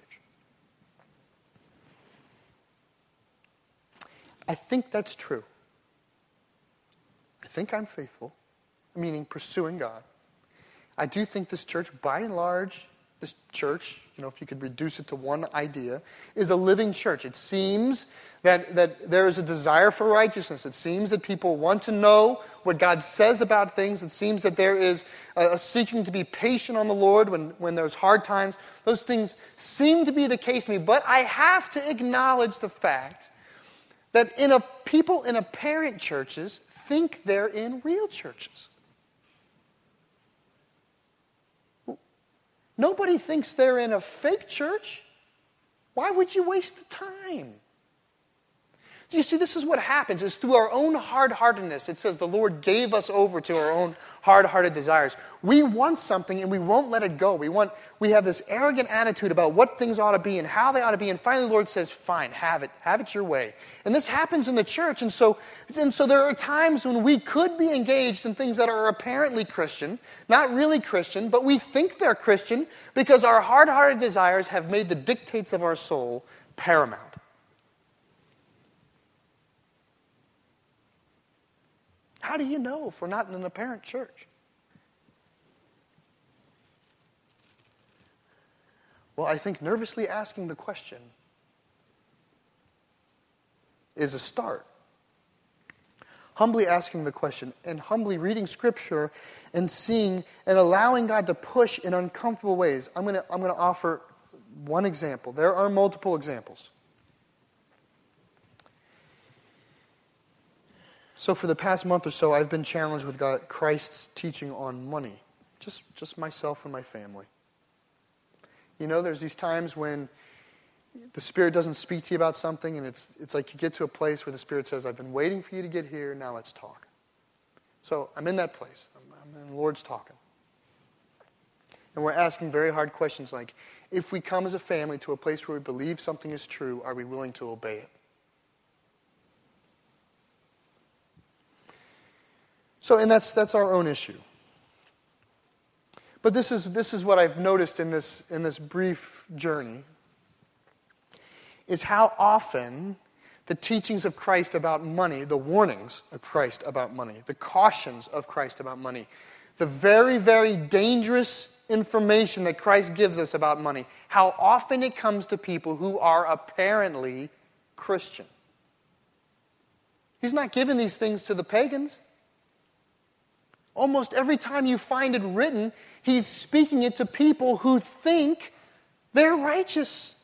[4.48, 5.44] I think that's true.
[7.44, 8.34] I think I'm faithful,
[8.96, 10.02] meaning pursuing God.
[10.96, 12.88] I do think this church, by and large,
[13.20, 16.00] this church, you know, if you could reduce it to one idea,
[16.34, 17.24] is a living church.
[17.24, 18.06] It seems
[18.42, 20.64] that, that there is a desire for righteousness.
[20.66, 24.02] It seems that people want to know what God says about things.
[24.02, 25.04] It seems that there is
[25.36, 28.56] a, a seeking to be patient on the Lord when, when there's hard times.
[28.84, 32.68] Those things seem to be the case to me, but I have to acknowledge the
[32.68, 33.30] fact
[34.12, 38.67] that in a, people in apparent churches think they're in real churches.
[42.78, 45.02] Nobody thinks they're in a fake church.
[45.94, 47.54] Why would you waste the time?
[49.10, 50.22] You see, this is what happens.
[50.22, 51.88] It's through our own hard heartedness.
[51.88, 55.16] It says the Lord gave us over to our own hard hearted desires.
[55.42, 57.34] We want something and we won't let it go.
[57.34, 60.72] We, want, we have this arrogant attitude about what things ought to be and how
[60.72, 61.08] they ought to be.
[61.08, 62.70] And finally, the Lord says, Fine, have it.
[62.80, 63.54] Have it your way.
[63.86, 65.00] And this happens in the church.
[65.00, 65.38] And so,
[65.74, 69.46] and so there are times when we could be engaged in things that are apparently
[69.46, 74.68] Christian, not really Christian, but we think they're Christian because our hard hearted desires have
[74.68, 77.17] made the dictates of our soul paramount.
[82.20, 84.26] How do you know if we're not in an apparent church?
[89.16, 90.98] Well, I think nervously asking the question
[93.96, 94.64] is a start.
[96.34, 99.10] Humbly asking the question and humbly reading Scripture
[99.54, 102.90] and seeing and allowing God to push in uncomfortable ways.
[102.94, 104.02] I'm going to, I'm going to offer
[104.64, 105.32] one example.
[105.32, 106.70] There are multiple examples.
[111.20, 114.88] So, for the past month or so, I've been challenged with God, Christ's teaching on
[114.88, 115.14] money,
[115.58, 117.26] just, just myself and my family.
[118.78, 120.08] You know, there's these times when
[121.14, 123.84] the Spirit doesn't speak to you about something, and it's, it's like you get to
[123.84, 126.36] a place where the Spirit says, I've been waiting for you to get here, now
[126.36, 126.86] let's talk.
[127.82, 128.86] So, I'm in that place.
[128.94, 130.16] I'm, I'm in the Lord's talking.
[131.96, 133.56] And we're asking very hard questions like
[133.90, 136.80] if we come as a family to a place where we believe something is true,
[136.84, 137.88] are we willing to obey it?
[142.88, 144.16] So, and that's, that's our own issue.
[146.22, 149.84] But this is, this is what I've noticed in this, in this brief journey
[151.66, 152.96] is how often
[153.44, 158.26] the teachings of Christ about money, the warnings of Christ about money, the cautions of
[158.26, 159.06] Christ about money,
[159.58, 165.26] the very, very dangerous information that Christ gives us about money, how often it comes
[165.26, 167.28] to people who are apparently
[167.76, 168.24] Christian.
[170.22, 172.00] He's not giving these things to the pagans.
[173.78, 178.52] Almost every time you find it written, he's speaking it to people who think
[179.12, 180.16] they're righteous.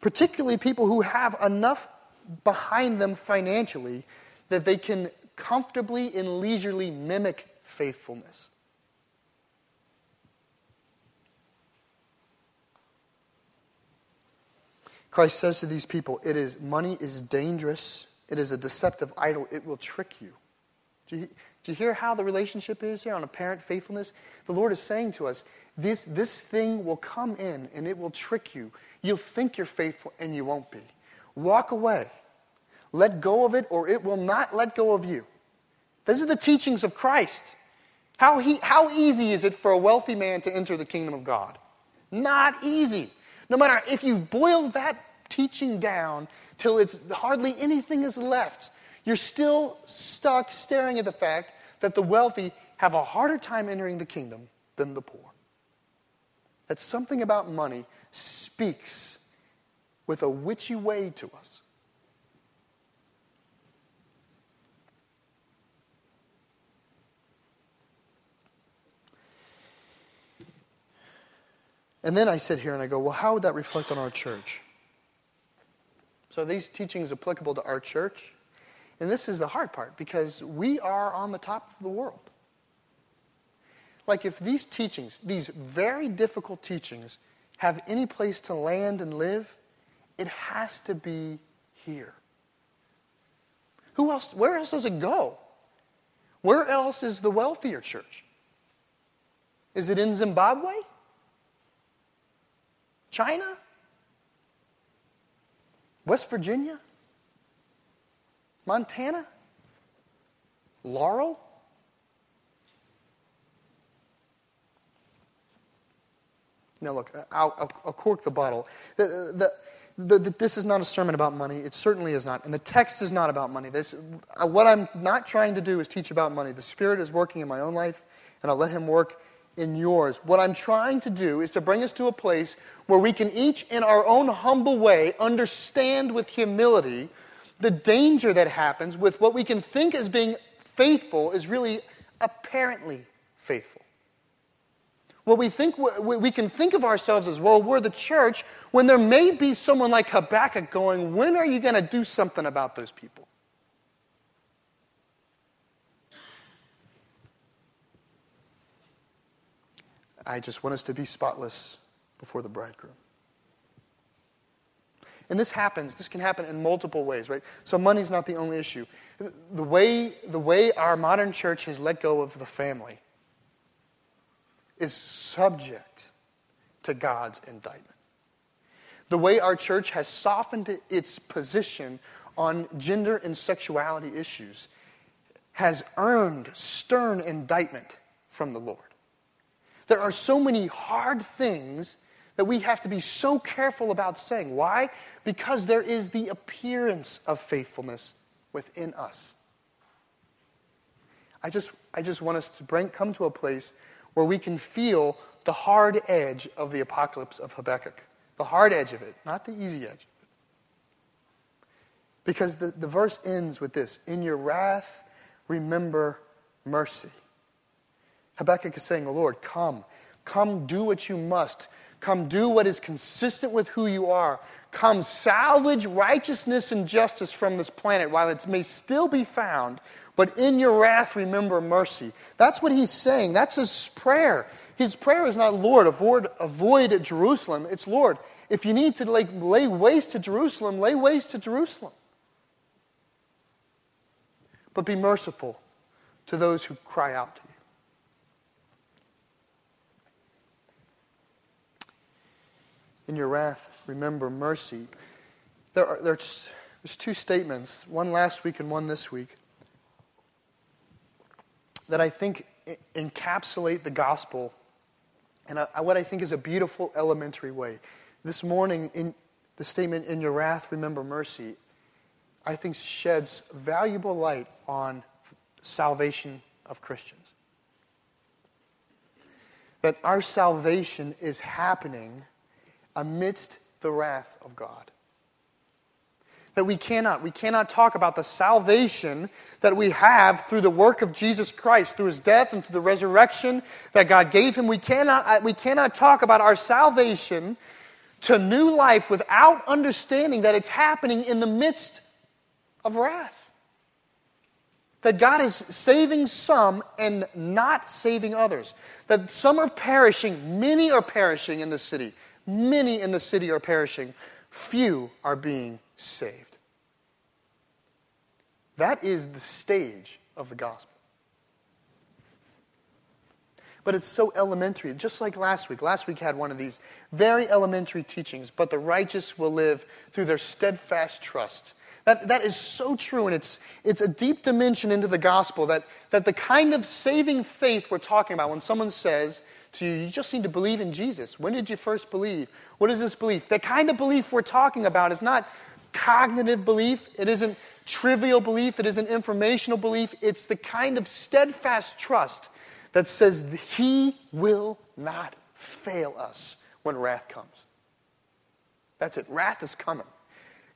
[0.00, 1.88] Particularly people who have enough
[2.44, 4.04] behind them financially
[4.48, 8.50] that they can comfortably and leisurely mimic faithfulness.
[15.10, 18.06] Christ says to these people, it is money is dangerous.
[18.28, 19.48] It is a deceptive idol.
[19.50, 20.32] It will trick you.
[21.06, 21.28] Do you,
[21.64, 24.12] do you hear how the relationship is here on apparent faithfulness?
[24.46, 25.44] The Lord is saying to us,
[25.76, 28.70] this, this thing will come in and it will trick you.
[29.00, 30.82] You'll think you're faithful and you won't be.
[31.34, 32.10] Walk away.
[32.92, 35.24] Let go of it or it will not let go of you.
[36.04, 37.54] These are the teachings of Christ.
[38.16, 41.22] How, he, how easy is it for a wealthy man to enter the kingdom of
[41.22, 41.58] God?
[42.10, 43.12] Not easy.
[43.48, 48.70] No matter if you boil that teaching down till it's hardly anything is left,
[49.04, 53.98] you're still stuck staring at the fact that the wealthy have a harder time entering
[53.98, 55.32] the kingdom than the poor.
[56.66, 59.18] That something about money speaks
[60.06, 61.62] with a witchy way to us.
[72.02, 74.10] And then I sit here and I go, well, how would that reflect on our
[74.10, 74.60] church?
[76.30, 78.34] So these teachings applicable to our church.
[79.00, 82.20] And this is the hard part because we are on the top of the world.
[84.06, 87.18] Like if these teachings, these very difficult teachings,
[87.58, 89.54] have any place to land and live,
[90.16, 91.38] it has to be
[91.84, 92.14] here.
[93.94, 95.38] Who else, where else does it go?
[96.42, 98.24] Where else is the wealthier church?
[99.74, 100.72] Is it in Zimbabwe?
[103.10, 103.56] China?
[106.04, 106.78] West Virginia?
[108.66, 109.26] Montana?
[110.84, 111.38] Laurel?
[116.80, 118.68] Now, look, I'll, I'll, I'll cork the bottle.
[118.96, 119.50] The,
[119.98, 121.56] the, the, this is not a sermon about money.
[121.56, 122.44] It certainly is not.
[122.44, 123.68] And the text is not about money.
[123.68, 123.94] This,
[124.40, 126.52] uh, what I'm not trying to do is teach about money.
[126.52, 128.02] The Spirit is working in my own life,
[128.42, 129.20] and I'll let Him work
[129.58, 130.20] in yours.
[130.24, 133.30] What I'm trying to do is to bring us to a place where we can
[133.32, 137.08] each, in our own humble way, understand with humility
[137.60, 140.36] the danger that happens with what we can think as being
[140.76, 141.80] faithful is really
[142.20, 143.04] apparently
[143.36, 143.82] faithful.
[145.24, 148.96] What we think we can think of ourselves as well, we're the church, when there
[148.96, 152.90] may be someone like Habakkuk going, When are you going to do something about those
[152.90, 153.27] people?
[160.28, 161.78] I just want us to be spotless
[162.18, 162.92] before the bridegroom.
[165.30, 167.42] And this happens, this can happen in multiple ways, right?
[167.64, 168.86] So money's not the only issue.
[169.18, 172.98] The way, the way our modern church has let go of the family
[174.78, 176.10] is subject
[176.84, 177.96] to God's indictment.
[179.08, 181.98] The way our church has softened its position
[182.36, 184.68] on gender and sexuality issues
[185.52, 187.96] has earned stern indictment
[188.28, 188.87] from the Lord.
[189.88, 191.96] There are so many hard things
[192.36, 194.54] that we have to be so careful about saying.
[194.54, 194.90] Why?
[195.24, 198.14] Because there is the appearance of faithfulness
[198.52, 199.34] within us.
[201.42, 203.72] I just, I just want us to bring, come to a place
[204.14, 208.02] where we can feel the hard edge of the apocalypse of Habakkuk.
[208.36, 210.06] The hard edge of it, not the easy edge.
[212.24, 215.02] Because the, the verse ends with this In your wrath,
[215.48, 216.20] remember
[216.64, 217.08] mercy.
[218.38, 219.84] Habakkuk is saying, Lord, come.
[220.24, 221.66] Come do what you must.
[222.00, 224.38] Come do what is consistent with who you are.
[224.70, 229.80] Come salvage righteousness and justice from this planet while it may still be found.
[230.14, 232.12] But in your wrath, remember mercy.
[232.36, 233.32] That's what he's saying.
[233.32, 234.46] That's his prayer.
[234.76, 237.66] His prayer is not, Lord, avoid, avoid Jerusalem.
[237.68, 241.92] It's, Lord, if you need to lay, lay waste to Jerusalem, lay waste to Jerusalem.
[244.74, 245.58] But be merciful
[246.26, 247.57] to those who cry out to you.
[253.08, 254.86] In your wrath, remember mercy.
[255.74, 256.48] There are, there's,
[256.82, 259.34] there's two statements, one last week and one this week,
[261.88, 262.46] that I think
[262.94, 264.52] encapsulate the gospel
[265.48, 267.78] in a, what I think is a beautiful elementary way.
[268.24, 269.14] This morning, in
[269.56, 271.56] the statement, in your wrath, remember mercy,
[272.44, 275.02] I think, sheds valuable light on
[275.62, 277.26] salvation of Christians.
[279.80, 282.22] That our salvation is happening
[282.98, 284.90] amidst the wrath of God
[286.58, 287.22] that we cannot.
[287.22, 289.30] We cannot talk about the salvation
[289.60, 292.80] that we have through the work of Jesus Christ, through his death and through the
[292.80, 294.66] resurrection that God gave him.
[294.66, 297.56] We cannot, we cannot talk about our salvation
[298.22, 302.00] to new life without understanding that it's happening in the midst
[302.84, 303.50] of wrath.
[305.02, 308.74] That God is saving some and not saving others.
[309.06, 312.14] That some are perishing, many are perishing in the city.
[312.48, 314.14] Many in the city are perishing,
[314.48, 316.56] few are being saved.
[318.78, 320.94] That is the stage of the gospel.
[323.84, 325.82] But it's so elementary, just like last week.
[325.82, 326.80] Last week had one of these
[327.12, 331.74] very elementary teachings, but the righteous will live through their steadfast trust.
[332.06, 335.84] That, that is so true, and it's, it's a deep dimension into the gospel that,
[336.10, 339.42] that the kind of saving faith we're talking about when someone says
[339.78, 341.38] to you, you just need to believe in Jesus.
[341.38, 342.48] When did you first believe?
[342.78, 343.48] What is this belief?
[343.48, 345.48] The kind of belief we're talking about is not
[345.92, 350.14] cognitive belief, it isn't trivial belief, it is an informational belief.
[350.20, 352.50] It's the kind of steadfast trust
[352.92, 357.64] that says He will not fail us when wrath comes.
[358.98, 359.26] That's it.
[359.28, 360.06] Wrath is coming.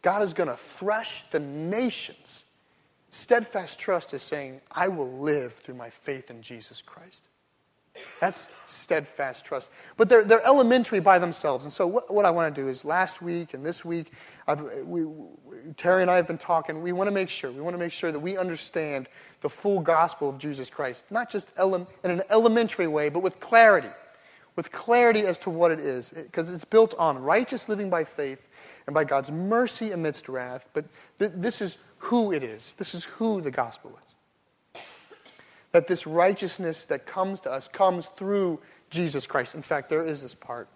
[0.02, 2.44] God is going to thresh the nations.
[3.10, 7.28] Steadfast trust is saying, I will live through my faith in Jesus Christ.
[8.20, 9.70] That's steadfast trust.
[9.96, 11.64] But they're, they're elementary by themselves.
[11.64, 14.12] And so, what, what I want to do is last week and this week,
[14.84, 15.06] we,
[15.76, 16.82] Terry and I have been talking.
[16.82, 17.50] We want to make sure.
[17.50, 19.08] We want to make sure that we understand
[19.40, 23.40] the full gospel of Jesus Christ, not just ele- in an elementary way, but with
[23.40, 23.90] clarity.
[24.54, 26.12] With clarity as to what it is.
[26.12, 28.48] Because it's built on righteous living by faith
[28.86, 30.68] and by God's mercy amidst wrath.
[30.74, 30.84] But
[31.18, 32.74] th- this is who it is.
[32.74, 34.11] This is who the gospel is.
[35.72, 39.54] That this righteousness that comes to us comes through Jesus Christ.
[39.54, 40.68] In fact, there is this part.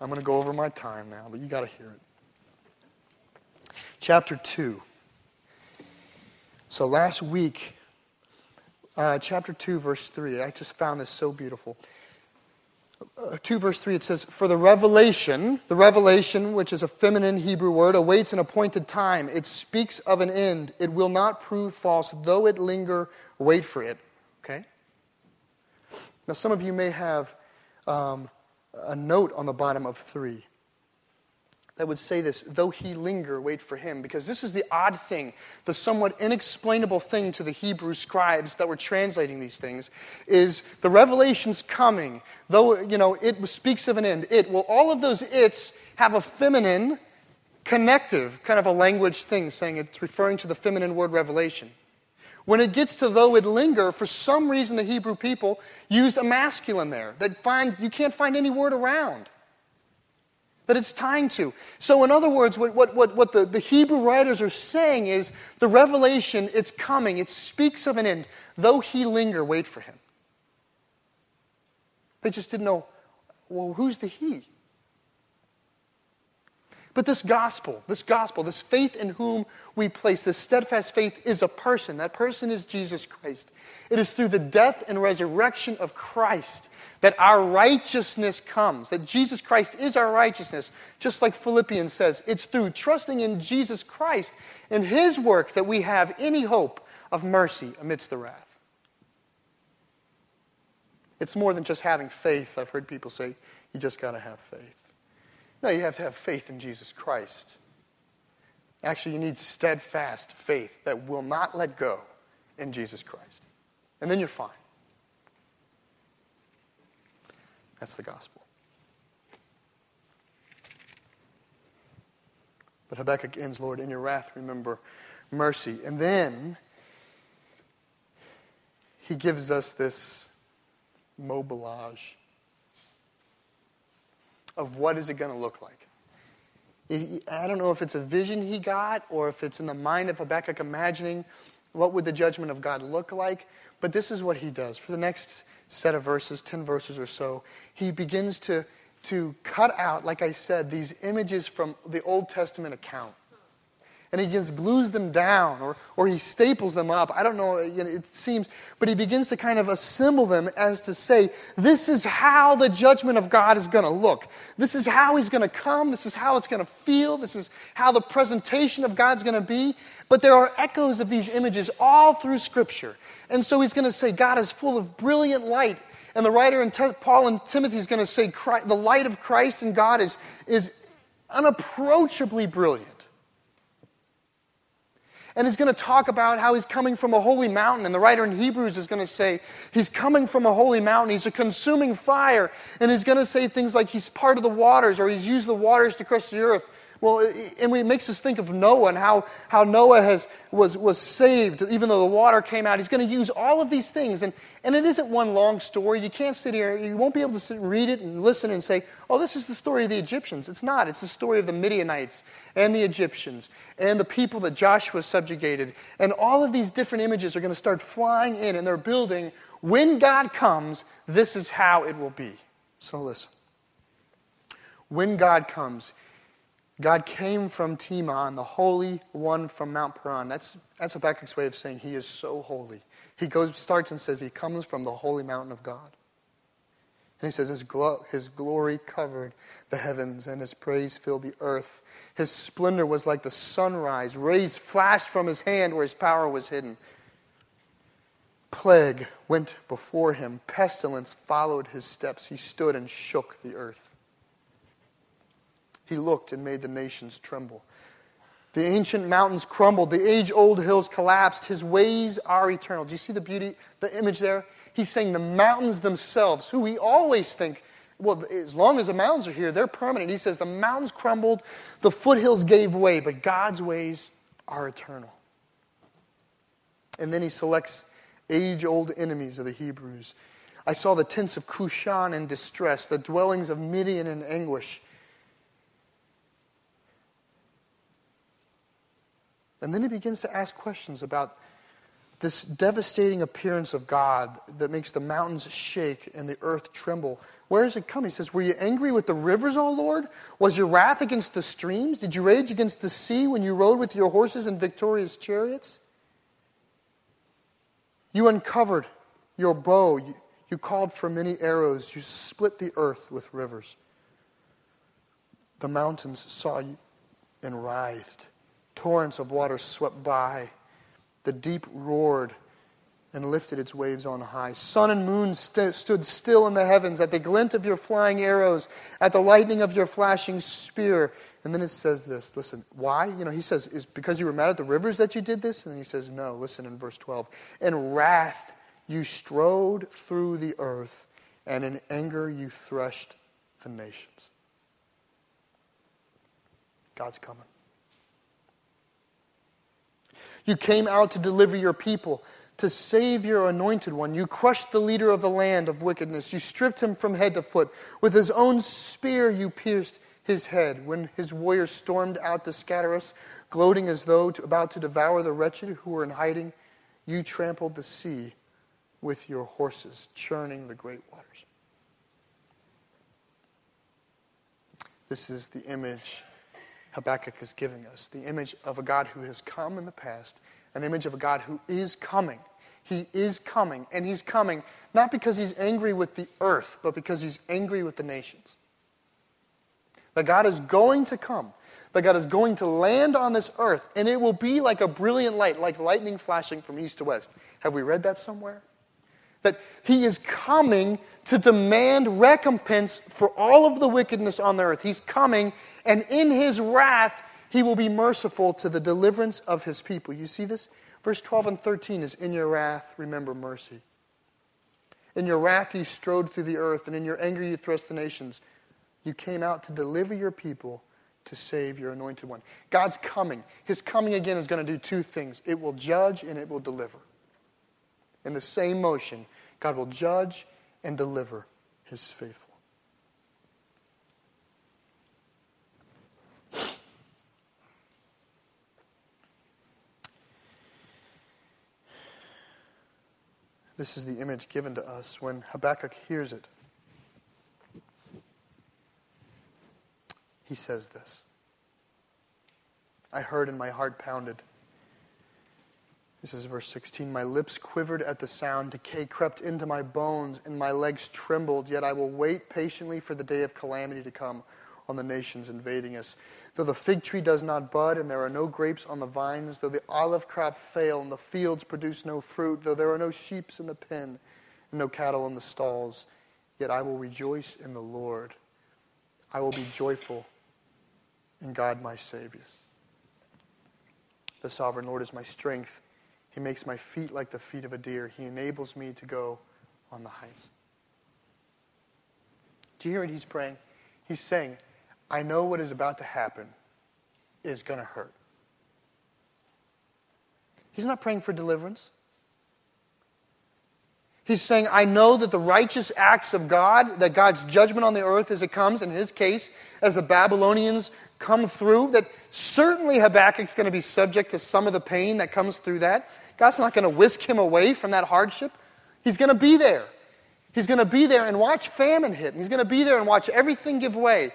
[0.00, 2.00] I'm going to go over my time now, but you got to hear it
[4.02, 4.82] chapter 2.
[6.68, 7.76] So last week,
[8.96, 11.76] uh, chapter 2, verse 3, I just found this so beautiful.
[13.16, 17.36] Uh, 2 verse 3 it says for the revelation the revelation which is a feminine
[17.36, 21.74] hebrew word awaits an appointed time it speaks of an end it will not prove
[21.74, 23.98] false though it linger wait for it
[26.28, 27.34] now some of you may have
[27.86, 28.28] um,
[28.74, 30.44] a note on the bottom of 3
[31.76, 34.02] that would say this, though he linger, wait for him.
[34.02, 35.32] Because this is the odd thing,
[35.64, 39.90] the somewhat inexplainable thing to the Hebrew scribes that were translating these things,
[40.26, 42.20] is the revelation's coming.
[42.50, 44.26] Though, you know, it speaks of an end.
[44.30, 44.50] It.
[44.50, 46.98] Well, all of those its have a feminine
[47.64, 51.70] connective, kind of a language thing, saying it's referring to the feminine word revelation.
[52.44, 56.24] When it gets to though it linger, for some reason the Hebrew people used a
[56.24, 59.28] masculine there that find, you can't find any word around
[60.66, 61.52] that it's tying to.
[61.78, 65.32] So, in other words, what, what, what, what the, the Hebrew writers are saying is
[65.58, 68.26] the revelation, it's coming, it speaks of an end.
[68.56, 69.94] Though he linger, wait for him.
[72.22, 72.86] They just didn't know,
[73.48, 74.46] well, who's the he?
[76.94, 81.40] But this gospel, this gospel, this faith in whom we place, this steadfast faith is
[81.40, 81.96] a person.
[81.96, 83.50] That person is Jesus Christ.
[83.88, 86.68] It is through the death and resurrection of Christ
[87.00, 92.22] that our righteousness comes, that Jesus Christ is our righteousness, just like Philippians says.
[92.26, 94.32] It's through trusting in Jesus Christ
[94.70, 98.58] and his work that we have any hope of mercy amidst the wrath.
[101.20, 102.58] It's more than just having faith.
[102.58, 103.34] I've heard people say,
[103.72, 104.81] you just got to have faith.
[105.62, 107.58] No, you have to have faith in Jesus Christ.
[108.82, 112.00] Actually, you need steadfast faith that will not let go
[112.58, 113.42] in Jesus Christ.
[114.00, 114.50] And then you're fine.
[117.78, 118.42] That's the gospel.
[122.88, 124.78] But Habakkuk ends, Lord, in your wrath, remember
[125.30, 125.78] mercy.
[125.84, 126.56] And then
[129.00, 130.28] he gives us this
[131.20, 132.14] mobilage
[134.56, 135.88] of what is it going to look like.
[137.30, 140.10] I don't know if it's a vision he got or if it's in the mind
[140.10, 141.24] of Habakkuk imagining
[141.72, 143.46] what would the judgment of God look like,
[143.80, 144.76] but this is what he does.
[144.76, 147.42] For the next set of verses, 10 verses or so,
[147.72, 148.66] he begins to,
[149.04, 153.14] to cut out, like I said, these images from the Old Testament account.
[154.12, 157.10] And he just glues them down or, or he staples them up.
[157.14, 160.92] I don't know, it seems, but he begins to kind of assemble them as to
[160.92, 164.28] say, this is how the judgment of God is going to look.
[164.58, 165.90] This is how he's going to come.
[165.90, 167.16] This is how it's going to feel.
[167.16, 169.74] This is how the presentation of God's going to be.
[170.10, 172.96] But there are echoes of these images all through Scripture.
[173.30, 175.78] And so he's going to say, God is full of brilliant light.
[176.14, 178.30] And the writer in Te- Paul and Timothy is going to say,
[178.66, 180.70] the light of Christ and God is, is
[181.30, 182.91] unapproachably brilliant.
[185.34, 187.86] And he's going to talk about how he's coming from a holy mountain.
[187.86, 189.40] And the writer in Hebrews is going to say,
[189.72, 191.10] he's coming from a holy mountain.
[191.10, 192.50] He's a consuming fire.
[192.80, 195.46] And he's going to say things like he's part of the waters or he's used
[195.46, 196.68] the waters to crush the earth.
[197.02, 197.18] Well,
[197.60, 201.60] and it makes us think of Noah and how, how Noah has, was, was saved,
[201.68, 202.78] even though the water came out.
[202.78, 204.22] He's going to use all of these things.
[204.22, 204.32] And,
[204.62, 205.98] and it isn't one long story.
[205.98, 208.52] You can't sit here, you won't be able to sit and read it and listen
[208.52, 210.48] and say, oh, this is the story of the Egyptians.
[210.48, 210.86] It's not.
[210.86, 212.22] It's the story of the Midianites
[212.54, 215.74] and the Egyptians and the people that Joshua subjugated.
[215.98, 219.32] And all of these different images are going to start flying in and they're building.
[219.60, 222.30] When God comes, this is how it will be.
[222.78, 223.30] So listen.
[224.88, 225.94] When God comes,
[226.80, 230.28] God came from Teman, the Holy One from Mount Paran.
[230.28, 232.80] That's, that's Habakkuk's way of saying he is so holy.
[233.16, 235.90] He goes, starts and says he comes from the holy mountain of God.
[237.20, 239.32] And he says his, glo- his glory covered
[239.70, 241.82] the heavens and his praise filled the earth.
[242.16, 244.16] His splendor was like the sunrise.
[244.16, 246.76] Rays flashed from his hand where his power was hidden.
[248.50, 250.40] Plague went before him.
[250.48, 252.26] Pestilence followed his steps.
[252.26, 253.91] He stood and shook the earth.
[255.92, 257.62] He looked and made the nations tremble.
[258.54, 261.44] The ancient mountains crumbled, the age old hills collapsed.
[261.44, 262.86] His ways are eternal.
[262.86, 264.46] Do you see the beauty, the image there?
[264.72, 267.62] He's saying the mountains themselves, who we always think,
[267.98, 270.10] well, as long as the mountains are here, they're permanent.
[270.10, 271.42] He says the mountains crumbled,
[271.82, 274.10] the foothills gave way, but God's ways
[274.48, 275.12] are eternal.
[276.98, 277.84] And then he selects
[278.30, 280.14] age old enemies of the Hebrews.
[280.66, 284.80] I saw the tents of Cushan in distress, the dwellings of Midian in anguish.
[289.62, 291.38] And then he begins to ask questions about
[292.20, 297.20] this devastating appearance of God that makes the mountains shake and the earth tremble.
[297.48, 298.04] Where does it come?
[298.04, 300.06] He says, Were you angry with the rivers, O Lord?
[300.38, 301.98] Was your wrath against the streams?
[301.98, 305.80] Did you rage against the sea when you rode with your horses and victorious chariots?
[308.12, 308.86] You uncovered
[309.36, 309.96] your bow.
[309.96, 310.14] You,
[310.48, 311.94] you called for many arrows.
[311.94, 313.76] You split the earth with rivers.
[315.58, 316.76] The mountains saw you
[317.42, 318.26] and writhed.
[318.74, 320.50] Torrents of water swept by.
[321.24, 322.32] The deep roared
[323.14, 324.52] and lifted its waves on high.
[324.52, 328.24] Sun and moon st- stood still in the heavens at the glint of your flying
[328.24, 328.68] arrows,
[329.00, 331.12] at the lightning of your flashing spear.
[331.44, 333.06] And then it says this listen, why?
[333.06, 335.42] You know, he says, is because you were mad at the rivers that you did
[335.42, 335.66] this?
[335.66, 337.28] And then he says, no, listen in verse 12.
[337.60, 338.52] In wrath
[338.88, 341.06] you strode through the earth,
[341.46, 343.16] and in anger you threshed
[343.62, 344.30] the nations.
[346.94, 347.44] God's coming.
[350.44, 352.22] You came out to deliver your people,
[352.58, 354.14] to save your anointed one.
[354.14, 356.32] You crushed the leader of the land of wickedness.
[356.32, 357.72] You stripped him from head to foot.
[358.00, 360.86] With his own spear, you pierced his head.
[360.86, 363.14] When his warriors stormed out to scatter us,
[363.50, 366.52] gloating as though to, about to devour the wretched who were in hiding,
[367.06, 368.32] you trampled the sea
[369.00, 371.26] with your horses, churning the great waters.
[375.08, 376.22] This is the image
[376.92, 380.38] Habakkuk is giving us the image of a God who has come in the past,
[380.74, 382.38] an image of a God who is coming.
[382.84, 384.62] He is coming, and he's coming
[384.94, 388.56] not because he's angry with the earth, but because he's angry with the nations.
[390.14, 391.52] That God is going to come,
[391.92, 394.88] that God is going to land on this earth, and it will be like a
[394.88, 397.30] brilliant light, like lightning flashing from east to west.
[397.60, 398.62] Have we read that somewhere?
[399.42, 404.82] That he is coming to demand recompense for all of the wickedness on the earth.
[404.82, 405.52] He's coming
[405.84, 407.14] and in his wrath,
[407.50, 410.14] he will be merciful to the deliverance of his people.
[410.14, 410.68] You see this?
[411.02, 413.80] Verse 12 and 13 is In your wrath, remember mercy.
[415.14, 417.94] In your wrath, you strode through the earth, and in your anger, you thrust the
[417.94, 418.40] nations.
[419.04, 420.82] You came out to deliver your people,
[421.26, 422.42] to save your anointed one.
[422.70, 423.44] God's coming.
[423.64, 426.60] His coming again is going to do two things it will judge and it will
[426.60, 426.98] deliver.
[428.24, 429.26] In the same motion,
[429.60, 430.46] God will judge
[430.84, 431.46] and deliver
[431.84, 432.51] his faithful.
[443.82, 446.46] This is the image given to us when Habakkuk hears it.
[450.44, 451.24] He says this
[453.12, 454.40] I heard and my heart pounded.
[456.20, 457.12] This is verse 16.
[457.12, 458.70] My lips quivered at the sound.
[458.70, 461.68] Decay crept into my bones, and my legs trembled.
[461.68, 464.44] Yet I will wait patiently for the day of calamity to come
[464.88, 466.16] on the nations invading us.
[466.54, 469.58] Though the fig tree does not bud, and there are no grapes on the vines,
[469.58, 473.10] though the olive crop fail, and the fields produce no fruit, though there are no
[473.10, 474.18] sheep in the pen,
[474.70, 476.06] and no cattle in the stalls,
[476.58, 478.34] yet I will rejoice in the Lord.
[479.32, 480.26] I will be joyful
[481.40, 482.42] in God my Savior.
[484.42, 485.80] The sovereign Lord is my strength.
[486.30, 488.12] He makes my feet like the feet of a deer.
[488.16, 489.38] He enables me to go
[489.92, 490.48] on the heights.
[492.78, 493.56] Do you hear what he's praying?
[494.08, 494.56] He's saying,
[495.12, 496.48] I know what is about to happen
[497.44, 498.12] is going to hurt.
[500.72, 501.90] He's not praying for deliverance.
[504.24, 508.04] He's saying, I know that the righteous acts of God, that God's judgment on the
[508.06, 509.50] earth as it comes, in his case,
[509.82, 514.72] as the Babylonians come through, that certainly Habakkuk's going to be subject to some of
[514.72, 516.08] the pain that comes through that.
[516.38, 518.52] God's not going to whisk him away from that hardship.
[519.04, 519.84] He's going to be there.
[520.52, 522.28] He's going to be there and watch famine hit.
[522.28, 524.32] And he's going to be there and watch everything give way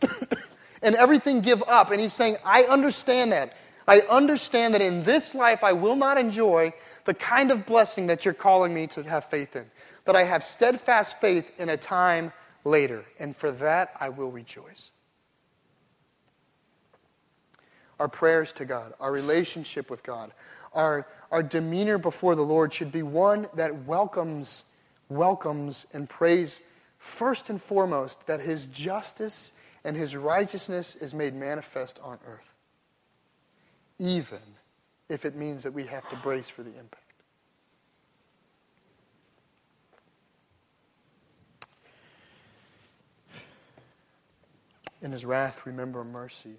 [0.82, 1.90] and everything give up.
[1.90, 3.56] And he's saying, I understand that.
[3.88, 6.72] I understand that in this life I will not enjoy
[7.04, 9.64] the kind of blessing that you're calling me to have faith in.
[10.04, 12.32] That I have steadfast faith in a time
[12.64, 13.04] later.
[13.18, 14.90] And for that I will rejoice.
[17.98, 20.32] Our prayers to God, our relationship with God,
[20.74, 24.64] our, our demeanor before the Lord should be one that welcomes,
[25.08, 26.60] welcomes and prays
[26.98, 29.54] first and foremost that His justice
[29.86, 32.54] and His righteousness is made manifest on earth,
[34.00, 34.40] even
[35.08, 37.02] if it means that we have to brace for the impact.
[45.02, 46.56] In His wrath, remember mercy.